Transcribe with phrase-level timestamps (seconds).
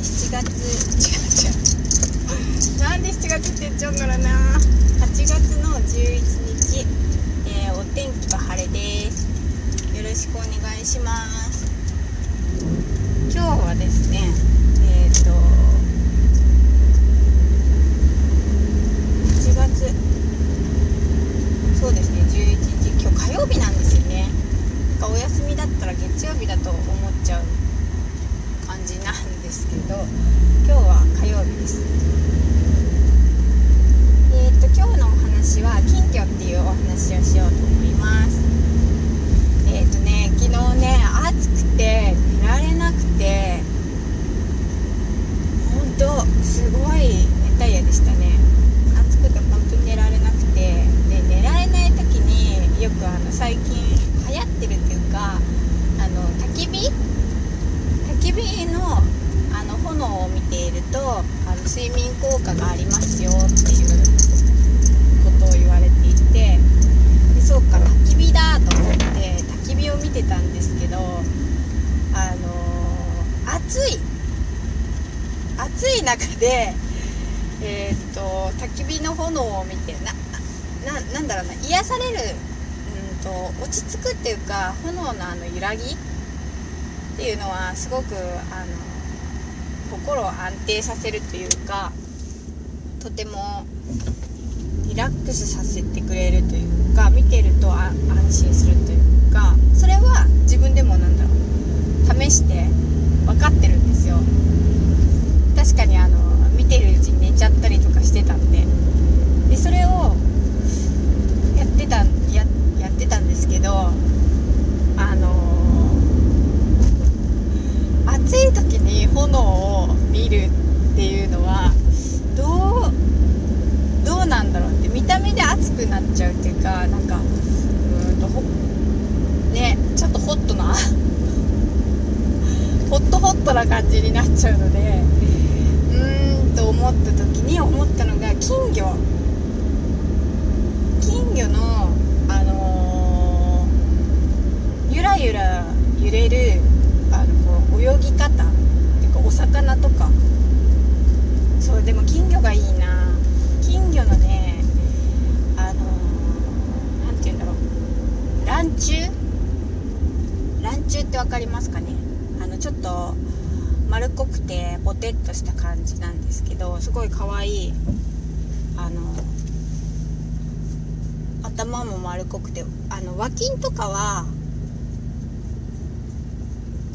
[0.00, 0.48] 7月。
[0.98, 2.80] 違う違う。
[2.80, 4.60] なんで7月って言っちゃうんだろうな。
[5.00, 6.20] 8月の11
[6.56, 6.86] 日、
[7.46, 9.26] えー、お天気は晴れです
[9.96, 10.48] よろしくお願
[10.80, 11.70] いします
[13.32, 14.20] 今日はですね
[14.82, 15.30] えっ、ー、と
[19.40, 19.92] 8月
[21.80, 24.28] そうですね11日今日火曜日なんですよね
[25.00, 26.84] なんかお休みだったら月曜日だと思っ
[27.24, 27.42] ちゃう
[28.66, 29.98] 感じなんですけど
[30.64, 31.82] 今日は火曜日です。
[34.30, 38.38] えー、っと今日のお話は金魚っていうお話をしようと思います
[39.66, 43.58] えー、っとね昨日ね暑くて寝られなくて
[45.74, 48.38] ほんとすごい熱帯夜でしたね
[49.02, 53.82] 暑くて本当に寝られなくてで寝られない時によくあの最近
[54.30, 55.42] 流行ってるっていうか
[55.98, 56.86] あの焚き火
[58.14, 59.02] 焚き火の
[59.52, 61.22] あの炎を見ているとあ
[61.54, 63.90] の睡眠効果がありますよっていう
[65.22, 66.58] ことを言われていて
[67.36, 69.04] でそうか焚き火だと思って
[69.62, 74.00] 焚き火を見てたんですけどあの暑い
[75.58, 76.74] 暑い中で
[77.62, 78.20] えー、っと
[78.58, 80.12] 焚き火の炎を見てな
[80.92, 82.18] ななんだろうな癒される
[83.14, 85.96] うんと落ち着くっていうか炎のあの揺らぎっ
[87.16, 88.89] ていうのはすごくあの
[89.90, 91.92] 心を安定させるというか
[93.00, 93.64] とても
[94.88, 97.94] リラックスさせてくれるというか見てると安
[98.30, 102.64] 心するというかそれは自分でもなんだろう試して
[103.26, 104.16] 分かってるんですよ。
[105.56, 106.18] 確かにあの
[106.50, 108.66] 見てるうちに寝ちゃったりとかしてたんで。
[109.48, 110.14] でそれを
[111.56, 112.44] やってたや
[112.78, 113.90] やってたんですけど
[114.96, 115.30] あの
[118.06, 121.72] 暑い時に炎を見るっていうのは
[122.36, 128.40] どうどうなんだろうって見た目で熱くなっちゃうっていうかなんかうんとほ
[129.52, 130.74] ねちょっとホットな
[132.90, 138.96] ホットホットな感じになっちゃうのでうーんと思った時に思ったのが金魚。
[141.00, 141.88] 金魚の
[142.28, 145.64] あのー、ゆらゆら
[146.00, 146.60] 揺れる
[147.12, 148.44] あのこう泳ぎ方。
[149.30, 150.10] お魚とか。
[151.60, 153.14] そうでも金魚がいいな。
[153.62, 154.56] 金魚のね
[155.56, 155.84] あの
[157.06, 157.54] 何、て言うんだろう。
[158.44, 161.86] ランチュランチュって分かりますかね？
[162.42, 163.14] あのちょっと
[163.88, 167.72] 丸っこくてボテッとした感じなんですけどすごい可愛い
[168.76, 169.00] あの
[171.44, 174.24] 頭も丸っこくてあの和金とかは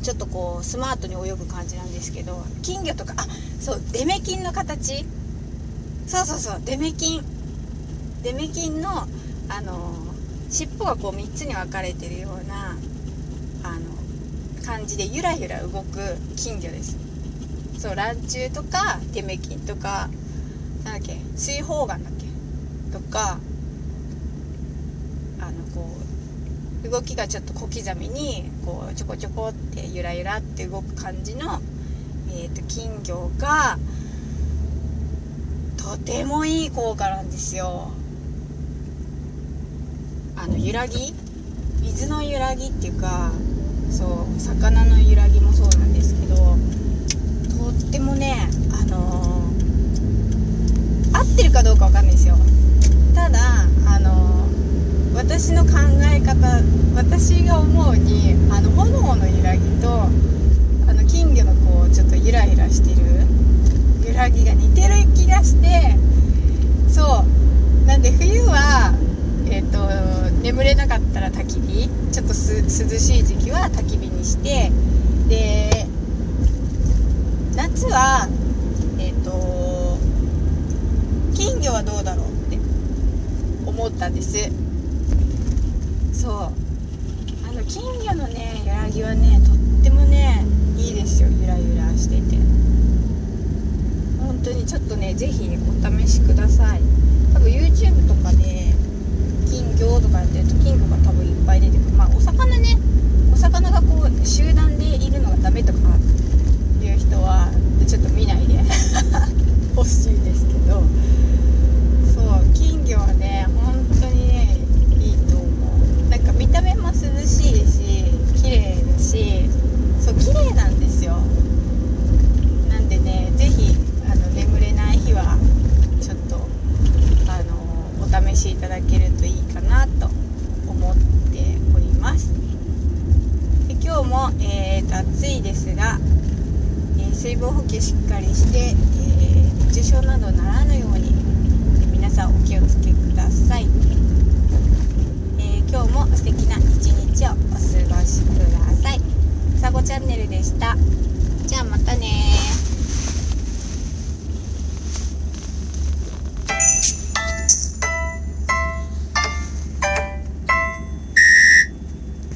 [0.05, 3.25] ちょっとこうスマートに泳ぐ感じなんですけど金魚とかあ
[3.59, 5.03] そうデメキンの形。
[6.05, 7.23] そうそうそうデメキン。
[8.21, 9.07] デメキンの
[9.49, 9.95] あの
[10.51, 12.77] 尻尾がこう3つに分かれてるような
[13.63, 15.97] あの感じでゆらゆら動く
[16.37, 16.97] 金魚です。
[17.79, 20.07] そうランチュウとかデメキンとか
[20.83, 22.25] なんだっけ水泡眼だっけ？
[22.93, 23.39] とか
[25.41, 26.05] あのこう
[26.89, 31.59] 動きがちょっと小刻みにこうちょこちょこってゆらゆらって動く感じの、
[32.29, 33.77] えーと、金魚が
[35.77, 37.91] とてもいい効果なんですよ。
[40.35, 41.13] あの揺らぎ？
[41.81, 43.31] 水の揺らぎっていうか
[43.89, 48.49] そう魚の揺らぎもそうなんですけどとってもね
[48.81, 52.35] あのー、合ってるかどうかわかんないですよ。
[53.13, 53.39] ただ
[53.87, 54.34] あのー
[55.15, 55.71] 私の考
[56.13, 56.61] え方
[56.95, 60.03] 私が思うにあの炎の揺らぎと
[60.89, 63.25] あの金魚のこうちょっとゆらゆらしてる
[64.07, 65.95] 揺らぎが似てる気がして
[66.89, 67.35] そう。
[67.85, 68.93] なんで冬は
[69.47, 72.35] えっ、ー、と眠れなかったら焚き火ちょっと涼
[72.99, 74.71] しい時期は焚き火にして
[75.29, 75.85] で
[77.55, 78.27] 夏は
[78.99, 79.97] えっ、ー、と
[81.35, 82.57] 金魚はどうだろうって
[83.65, 84.51] 思ったんです。
[86.25, 86.33] そう。
[87.47, 90.43] あの金魚のね揺らぎはねとってもね
[90.75, 91.29] いいですよ。
[91.29, 92.37] ゆらゆらしてて。
[94.17, 96.81] 本当にちょっとね是非お試しください。
[97.31, 98.31] 多分 YouTube とか
[135.55, 135.97] ですが、
[136.99, 140.84] えー、水分補給しっかりして、えー、熱中症などならぬように